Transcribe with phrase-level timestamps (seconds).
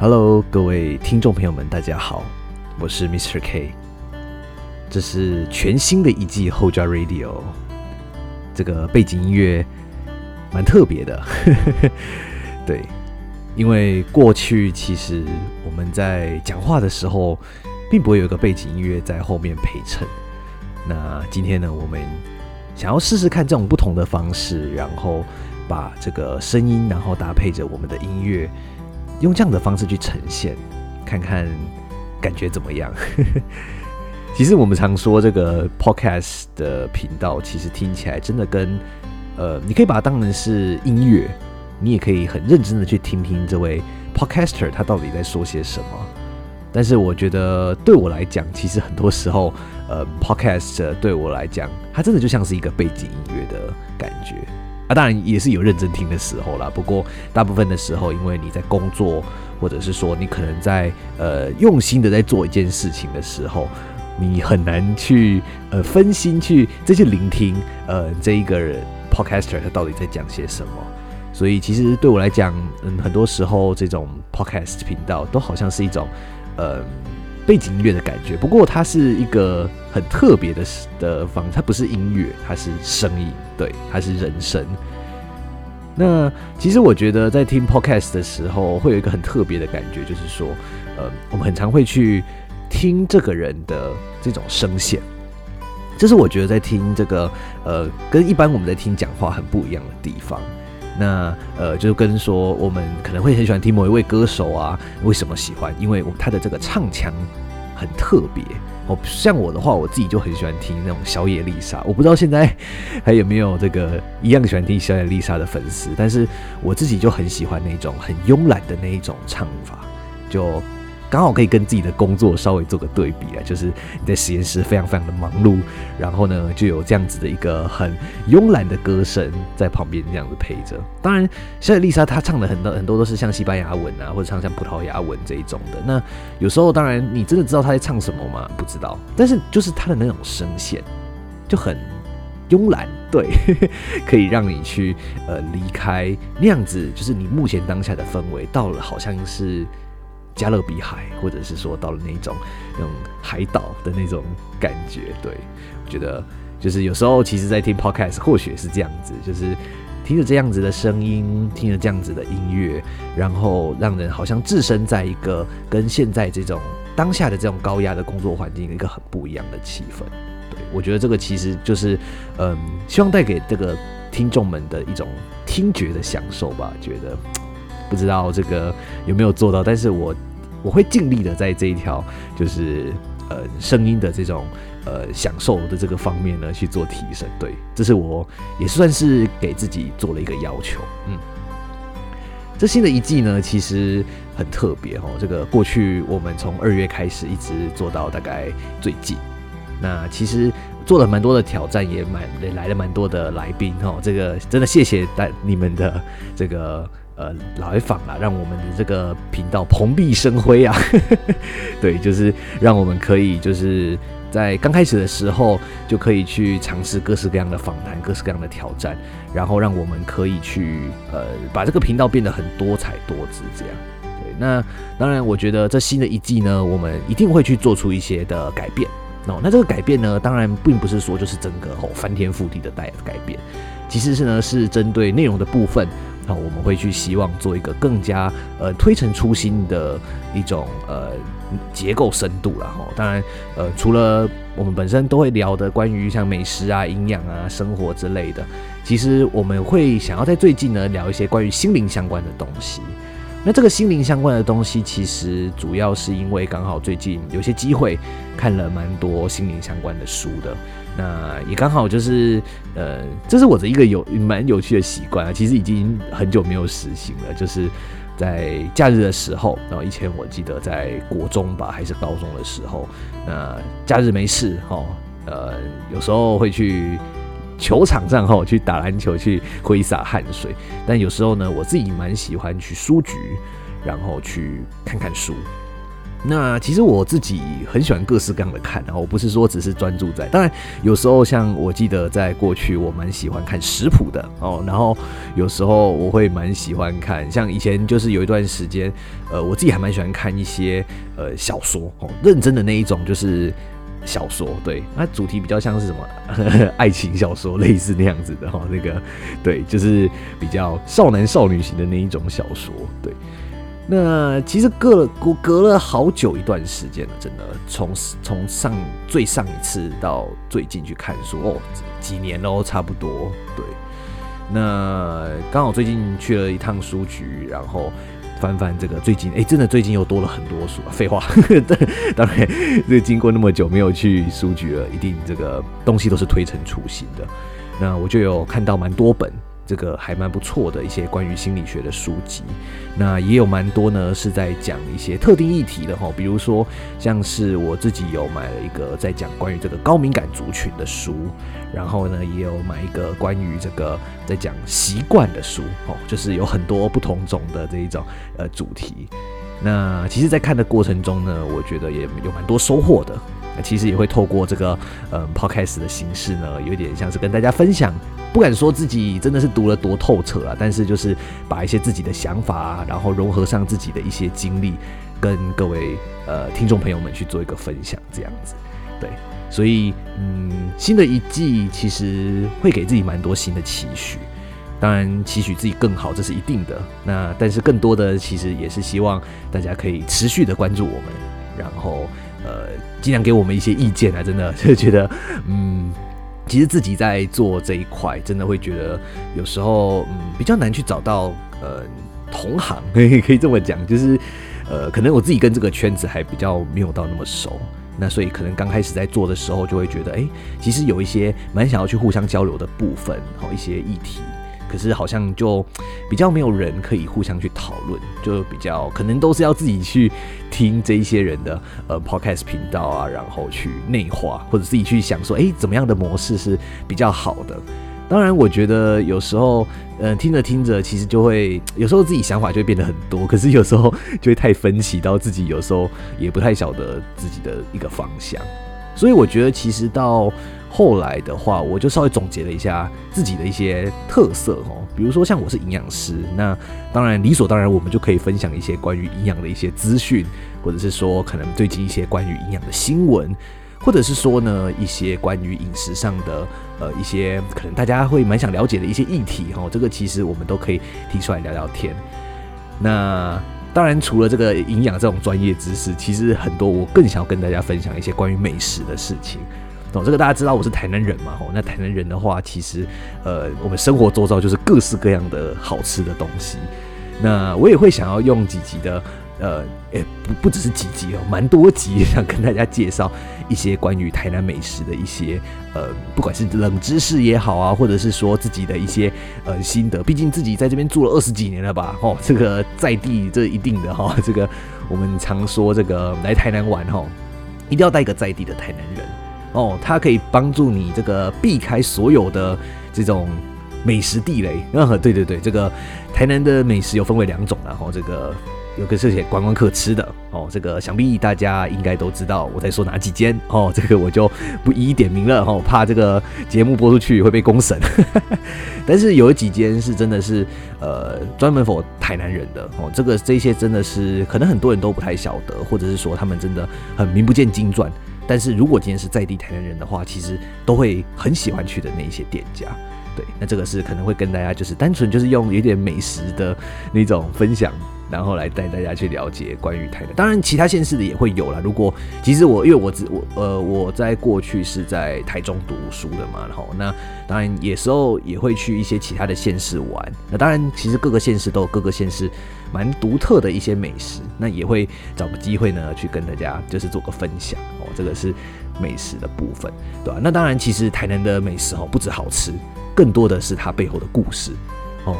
[0.00, 2.24] Hello，各位听众朋友们，大家好，
[2.78, 3.38] 我是 Mr.
[3.38, 3.70] K，
[4.88, 7.34] 这是全新的一季后加 Radio，
[8.54, 9.62] 这个背景音乐
[10.54, 11.22] 蛮特别的，
[12.66, 12.80] 对，
[13.54, 15.22] 因为过去其实
[15.66, 17.38] 我们在讲话的时候，
[17.90, 20.08] 并不会有一个背景音乐在后面陪衬，
[20.88, 22.00] 那今天呢，我们
[22.74, 25.22] 想要试试看这种不同的方式，然后
[25.68, 28.48] 把这个声音，然后搭配着我们的音乐。
[29.20, 30.56] 用这样的方式去呈现，
[31.06, 31.46] 看看
[32.20, 32.92] 感觉怎么样？
[34.36, 38.78] 其实我们常说这个 podcast 的频道，其实听起来真的跟
[39.36, 41.28] 呃，你可以把它当成是音乐，
[41.80, 43.82] 你也可以很认真的去听听这位
[44.14, 45.86] podcaster 他到底在说些什么。
[46.72, 49.52] 但是我觉得对我来讲，其实很多时候，
[49.88, 54.36] 呃，podcast 对我来讲，它真的就像是一个背景音乐的感觉。
[54.90, 56.68] 啊，当然也是有认真听的时候啦。
[56.74, 59.22] 不过大部分的时候，因为你在工作，
[59.60, 63.68] 或者是说你可能在呃用心的在做一件事情的时候，
[64.18, 67.54] 你很难去呃分心去再去聆听
[67.86, 68.74] 呃这一个
[69.12, 70.72] podcaster 他到底在讲些什么。
[71.32, 76.08] 所以其实对我来讲，嗯，很多时候这种 podcast 频道都好像是一种
[76.56, 76.82] 呃。
[77.50, 80.64] 背景音乐的感觉，不过它是一个很特别的
[81.00, 83.26] 的方，它不是音乐，它是声音，
[83.58, 84.64] 对，它是人声。
[85.96, 90.46] 那其实我觉得在听 podcast 的时候，会有一个很特别的感觉，就是说，
[90.96, 92.22] 呃，我们很常会去
[92.70, 93.90] 听这个人的
[94.22, 95.00] 这种声线，
[95.98, 97.28] 这是我觉得在听这个
[97.64, 100.40] 呃，跟一般我们在听讲话很不一样的地方。
[101.00, 105.74] 那呃，就跟说我们可能会很喜欢听某一位歌手啊，为什么喜欢？
[105.80, 107.10] 因为他的这个唱腔
[107.74, 108.44] 很特别
[108.86, 108.98] 哦。
[109.02, 111.82] 像我的话，我自己就很喜欢听那种小野丽莎。
[111.86, 112.54] 我不知道现在
[113.02, 116.28] 还有没有这个一样喜欢听小野丽莎的粉丝，但是
[116.60, 119.78] 我自己就很喜欢那种很慵懒的那一种唱法，
[120.28, 120.62] 就。
[121.10, 125.58] 刚好可以跟自己的工作稍微做个对比啊，就是你在实验室非常非常的忙碌，
[125.98, 127.92] 然后呢就有这样子的一个很
[128.28, 130.80] 慵懒的歌声在旁边这样子陪着。
[131.02, 135.82] 当然，小丽莎她唱的很多很多都是像西班牙文啊，或者唱像葡萄牙文这一种的。
[135.84, 136.00] 那
[136.38, 138.48] 有时候当然你真的知道她在唱什么吗？
[138.56, 138.96] 不知道。
[139.16, 140.80] 但是就是她的那种声线
[141.48, 141.76] 就很
[142.48, 143.28] 慵懒，对，
[144.06, 144.94] 可以让你去
[145.26, 149.66] 呃离开那样子，就是你目前当下的氛围到了好像是。
[150.34, 152.34] 加勒比海，或者是说到了那种
[152.74, 152.90] 那种
[153.22, 154.24] 海岛的那种
[154.58, 155.36] 感觉，对
[155.84, 156.22] 我觉得
[156.58, 159.56] 就是有时候其实，在听 podcast 或许是这样子，就是
[160.04, 162.82] 听着这样子的声音，听着这样子的音乐，
[163.16, 166.60] 然后让人好像置身在一个跟现在这种
[166.96, 170.00] 当下的这种高压的工作环境一个很不一样的气氛。
[170.50, 171.98] 对我觉得这个其实就是
[172.38, 172.56] 嗯，
[172.88, 173.76] 希望带给这个
[174.10, 175.06] 听众们的一种
[175.46, 176.72] 听觉的享受吧。
[176.80, 177.16] 觉得
[177.90, 178.74] 不知道这个
[179.04, 180.14] 有没有做到，但是我。
[180.62, 182.04] 我会尽力的在这一条，
[182.36, 182.92] 就是
[183.30, 184.44] 呃声音的这种
[184.84, 187.26] 呃享受的这个方面呢去做提升。
[187.38, 190.82] 对，这是我也算是给自己做了一个要求。
[191.08, 191.16] 嗯，
[192.58, 194.04] 这新的一季呢其实
[194.36, 195.04] 很特别哦。
[195.18, 198.48] 这个过去我们从二月开始一直做到大概
[198.82, 199.16] 最近，
[199.80, 200.52] 那其实
[200.84, 202.22] 做了蛮多的挑战，也蛮
[202.54, 203.98] 来了蛮多的来宾哦。
[204.02, 206.04] 这个真的谢谢大你们的
[206.36, 206.86] 这个。
[207.20, 210.74] 呃，来访啊，让我们的这个频道蓬荜生辉啊！
[211.78, 213.98] 对，就是让我们可以就是
[214.30, 218.96] 在刚开始的时候就可以去尝试各式各样的访谈，各式各样的挑战，
[219.34, 223.42] 然后让我们可以去呃把这个频道变得很多彩多姿。
[223.54, 224.32] 这样，对。
[224.38, 224.64] 那
[224.98, 228.88] 当然，我觉得这新的一季呢，我们一定会去做出一些的改变。
[229.26, 233.38] 哦，那这个改变呢，当然并不是说就是整个哦翻天覆地的改改变，
[233.90, 235.86] 其实是呢是针对内容的部分。
[236.30, 239.98] 那我们会去希望做一个更加呃推陈出新的
[240.32, 241.10] 一种呃
[241.72, 242.86] 结构深度了哈。
[242.94, 243.20] 当然
[243.56, 248.46] 呃除了我们本身都会聊的关于像美食啊、营养啊、生活之类的，
[248.84, 252.80] 其实我们会想要在最近呢聊一些关于心灵相关的东西。
[253.42, 257.98] 那这个心灵相关的东西，其实主要是因为刚好最近有些机会
[258.36, 260.56] 看了蛮多心灵相关的书的。
[261.00, 262.42] 那也刚好就是，
[262.74, 265.32] 呃，这是我的一个有蛮有趣的习惯啊。
[265.32, 267.70] 其实已经很久没有实行了，就是
[268.18, 272.86] 在假日的时候，然后以前我记得在国中吧，还是高中的时候，
[273.26, 273.56] 那
[273.86, 274.84] 假日没事哈，
[275.24, 275.54] 呃，
[275.90, 276.98] 有时候会去
[277.56, 280.54] 球场上哈去打篮球，去挥洒汗水。
[280.86, 283.14] 但有时候呢，我自己蛮喜欢去书局，
[283.86, 285.32] 然后去看看书。
[286.22, 287.40] 那其实我自己
[287.72, 290.50] 很喜欢各式各样的看，然后我不是说只是专注在，当然
[290.82, 294.96] 有时候像我记得在过去我蛮喜欢看食谱的哦，然后
[295.34, 298.92] 有时候我会蛮喜欢看，像以前就是有一段时间，
[299.32, 300.84] 呃，我自己还蛮喜欢看一些
[301.16, 303.50] 呃小说哦，认真的那一种就是
[304.04, 309.00] 小说，对，那主题比较像是什么 爱情小说类似那样子的哈，那个
[309.42, 310.06] 对，就是
[310.38, 313.10] 比较少男少女型的那一种小说，对。
[313.92, 317.90] 那其实隔了隔隔了好久一段时间了，真的从
[318.22, 318.72] 从上
[319.08, 321.56] 最上一次到最近去看书哦，
[321.98, 323.32] 几年喽，差不多。
[323.56, 323.64] 对，
[324.52, 327.92] 那刚好最近去了一趟书局，然后
[328.40, 330.80] 翻翻这个最近，哎，真的最近又多了很多书。
[330.92, 331.24] 废话，
[332.14, 332.48] 当然，
[332.88, 337.26] 这经过那么久没有去书局了，一定这个东西都是推陈出新的。
[337.80, 339.32] 那我就有看到蛮多本。
[339.70, 342.42] 这个还蛮不错的一些关于心理学的书籍，
[342.96, 346.66] 那也有蛮多呢，是在讲一些特定议题的哈，比如说
[346.98, 351.14] 像是我自己有买了一个在讲关于这个高敏感族群的书，
[351.72, 353.96] 然后呢也有买一个关于这个
[354.26, 358.04] 在讲习惯的书哦，就是有很多不同种的这一种
[358.38, 359.06] 呃主题。
[359.62, 363.14] 那其实，在看的过程中呢，我觉得也有蛮多收获的。
[363.62, 364.78] 其实也会透过这个
[365.12, 367.92] 嗯 podcast 的形式呢，有点像是跟大家分享。
[368.32, 371.16] 不敢说自己真的是读了多透彻了，但是就是
[371.48, 374.74] 把一些自己的想法，然后融合上自己的一些经历，
[375.20, 375.96] 跟各位
[376.28, 378.54] 呃听众朋友们去做一个分享，这样子。
[379.00, 379.10] 对，
[379.50, 384.18] 所以嗯，新的一季其实会给自己蛮多新的期许，
[384.78, 386.80] 当然期许自己更好，这是一定的。
[387.02, 389.20] 那但是更多的其实也是希望
[389.50, 391.04] 大家可以持续的关注我们，
[391.58, 392.06] 然后
[392.44, 392.68] 呃
[393.00, 395.10] 尽量给我们一些意见啊，真的 就觉得
[395.46, 395.90] 嗯。
[396.46, 398.98] 其实自己在做这一块，真的会觉得
[399.36, 401.32] 有时候嗯比较难去找到
[401.62, 401.84] 呃
[402.28, 404.18] 同行，可 以可以这么讲，就是
[404.68, 407.60] 呃可能我自己跟这个圈子还比较没有到那么熟，
[407.96, 410.26] 那所以可能刚开始在做的时候就会觉得，哎，
[410.60, 414.18] 其实有一些蛮想要去互相交流的部分，好一些议题。
[414.70, 415.64] 可是好像就
[416.08, 420.10] 比较没有人可以互相去讨论，就比较可能都是要自己去
[420.50, 427.58] 听这一些人的呃 podcast 频道啊，然后去内化，或者自己去想说，哎，怎么样的模式是比较好的？
[428.08, 429.64] 当然，我觉得有时候，
[430.00, 433.88] 嗯，听着听着，其实就会有时候自己想法就会变得很多，可是有时候
[434.20, 435.88] 就会太分歧，到自己有时候
[436.18, 438.42] 也不太晓得自己的一个方向。
[438.96, 440.28] 所以我觉得，其实到
[440.72, 446.56] 后来的话，我就稍微总结了一下自己的一些特色哦，比如说像我是营养师，那
[446.92, 450.24] 当然理所当然，我们就可以分享一些关于营养的一些资讯，
[450.62, 453.34] 或者是说可能最近一些关于营养的新闻，
[453.80, 456.46] 或者是说呢一些关于饮食上的
[456.78, 460.80] 呃一些可能大家会蛮想了解的一些议题哈，这个其实我们都可以
[461.10, 461.92] 提出来聊聊天。
[462.78, 463.42] 那
[463.74, 469.40] 当然，除了这个营养这种专业知识，其实很多我更想要跟大家分享一些关于美食的事情。
[469.92, 471.36] 懂这个大家知道我是台南人嘛？
[471.38, 472.86] 吼，那台南人的话，其实
[473.24, 476.58] 呃，我们生活周遭就是各式各样的好吃的东西。
[477.22, 479.02] 那我也会想要用几集的。
[479.42, 483.10] 呃，诶，不不只是几集哦，蛮多集，想跟大家介绍
[483.48, 485.40] 一些关于台南美食的一些
[485.72, 489.10] 呃，不管是冷知识也好啊，或者是说自己的一些
[489.46, 490.02] 呃心得。
[490.02, 494.46] 毕竟自己在这边住了二十几年了吧，哦，这个在地这一定的哈，这个
[494.90, 497.02] 我们常说这个来台南玩哈，
[497.70, 499.08] 一定要带一个在地的台南人
[499.52, 502.56] 哦，它可以帮助你这个避开所有的
[502.92, 503.28] 这种
[503.84, 504.64] 美食地雷。
[504.72, 505.70] 啊，对对对，这个
[506.14, 508.34] 台南的美食有分为两种，然后这个。
[508.78, 514.30] 有个是写观光客吃的哦，这个想必大家应该都知道我在说哪几间哦，这个我就
[514.64, 517.78] 不一一点名了哦，怕这个节目播出去会被公审。
[518.86, 520.46] 但是有几间是真的是
[520.78, 527.90] 呃专门否台南人的哦，这个这些真的是可能很多人都不太晓得，或者是说他们真的很名不见经传。
[528.30, 532.68] 但是如果今天是在地台南人的话，其实都会很喜欢去的那一些店家。
[533.16, 536.56] 对，那这个是可能会跟大家就是单纯就是用有点美食的
[536.92, 537.72] 那种分享。
[538.10, 541.60] 然后来带大家去了解关于台南，当然其他县市的也会有了。
[541.62, 546.94] 如果其实我因为我只我呃我在过去是在台中读书的嘛，然后那
[547.28, 550.12] 当然有时候也会去一些其他的县市玩。
[550.30, 552.30] 那当然其实各个县市都有各个县市
[552.72, 557.86] 蛮独特的一些美食，那也会找个机会呢去跟大家就是做个分享哦。
[557.94, 558.34] 这个是
[558.80, 559.72] 美食的部分，
[560.04, 560.20] 对吧？
[560.22, 562.52] 那当然其实台南的美食哦不止好吃，
[562.94, 564.52] 更多的是它背后的故事。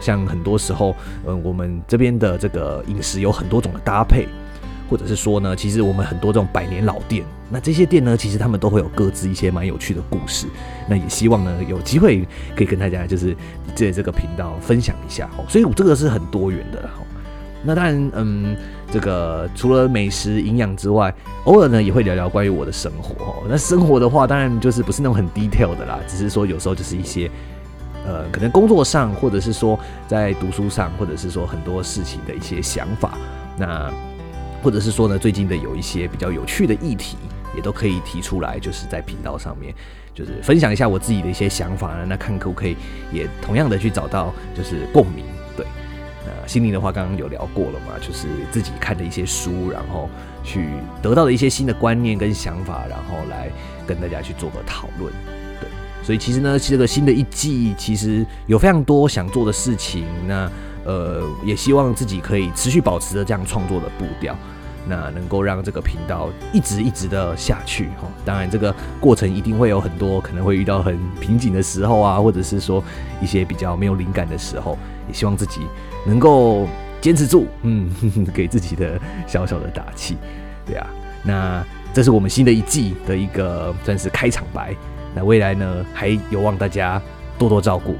[0.00, 0.94] 像很多时候，
[1.26, 4.26] 嗯，我们这边的这个饮食有很多种的搭配，
[4.88, 10.46] 或者是说呢，其实我们很多这种百年老店，那这些店呢，其实他们都会有各自一些蛮有趣的故事。
[10.88, 12.26] 那也希望呢，有机会
[12.56, 13.34] 可以跟大家就是
[13.74, 15.28] 在这个频道分享一下。
[15.38, 16.78] 哦，所以我这个是很多元的。
[16.80, 17.02] 哦，
[17.64, 18.54] 那当然，嗯，
[18.90, 21.12] 这个除了美食营养之外，
[21.44, 23.34] 偶尔呢也会聊聊关于我的生活哦。
[23.48, 27.30] 那生活的话，当然就是不是那种很低调的啦，只是说有时候就是一些，
[28.06, 33.18] 呃，可能工作上，或者是说在读书上，或者是说很多事情的一些想法。
[33.56, 33.92] 那
[34.62, 37.16] 或者是说呢，最近的有一些比较有趣的议题，
[37.54, 39.74] 也都可以提出来，就是在频道上面，
[40.14, 42.04] 就是分享一下我自己的一些想法呢。
[42.08, 42.76] 那看可不可以
[43.12, 45.24] 也同样的去找到就是共鸣
[45.56, 45.66] 对。
[46.46, 50.10] 心灵的话，刚刚有聊过了嘛，就是自己看的一些书，然后
[50.42, 50.68] 去
[51.00, 53.50] 得到的一些新的观念跟想法，然后来
[53.86, 55.10] 跟大家去做个讨论。
[56.04, 60.50] 所以其实呢，这个新的一季其实有非常多想做的事情，那
[60.84, 64.36] 呃，也希望自己可以持续保持着这样创作的步调，
[64.86, 68.06] 那能够让这个频道一直一直的下去哈。
[68.22, 72.84] 当然，这个过程一定会有很多可能会遇到很瓶颈的时候啊，或者是说
[73.22, 74.76] 一些比较没有灵感的时候，
[75.08, 75.62] 也希望自己。
[76.06, 76.68] 能够
[77.00, 77.90] 坚持住，嗯，
[78.34, 80.18] 给自己的小小的打气，
[80.66, 80.86] 对啊，
[81.22, 84.76] 那这是我们新的一季的一个算是开场白。
[85.14, 87.00] 那未来呢，还有望大家
[87.38, 87.96] 多多照顾，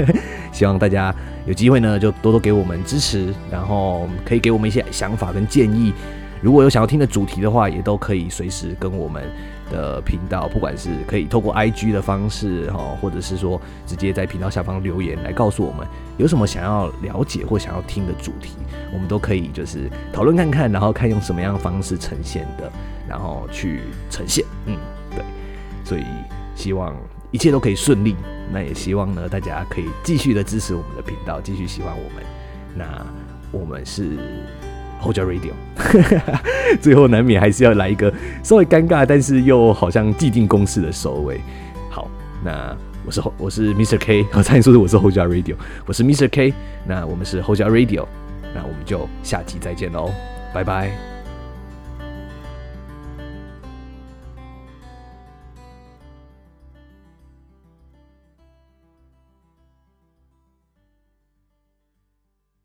[0.52, 1.14] 希望大家
[1.46, 5.92] 有机会呢就多多给我们支持，然后可以给我们一些想法跟建议。
[6.40, 9.22] 如果有想要听的主题的话，也都可以随时跟我们。
[9.70, 18.54] 的频道，不管是可以透过 IG 的方式哈，或者是说直接在频道下方留言来告诉我们有什么想要了解或想要听的主题，
[18.94, 22.72] 我们都可以就是讨论看看，然后看用什么样的方式呈现的，
[23.06, 24.42] 然后去呈现。
[24.64, 24.74] 嗯，
[25.14, 25.22] 对，
[25.84, 26.02] 所以
[26.58, 26.94] 希望
[27.30, 28.14] 一切都可以顺利。
[28.52, 32.24] 那也希望呢，大家可以继续的支持我们的频道，继续喜欢我们。
[32.74, 33.06] 那
[33.52, 34.18] 我们是。
[35.00, 35.52] 后叫 Radio，
[36.82, 38.12] 最后难免还是要来一个
[38.42, 41.40] 稍微尴尬，但是又好像既定公式的收尾。
[41.88, 42.10] 好，
[42.44, 45.54] 那我是我是 Mr K， 我差点说的我是后叫 Radio，
[45.86, 46.52] 我是 Mr K，
[46.84, 48.04] 那我们是后叫 Radio，
[48.52, 50.10] 那我们就下集再见喽，
[50.52, 51.17] 拜拜。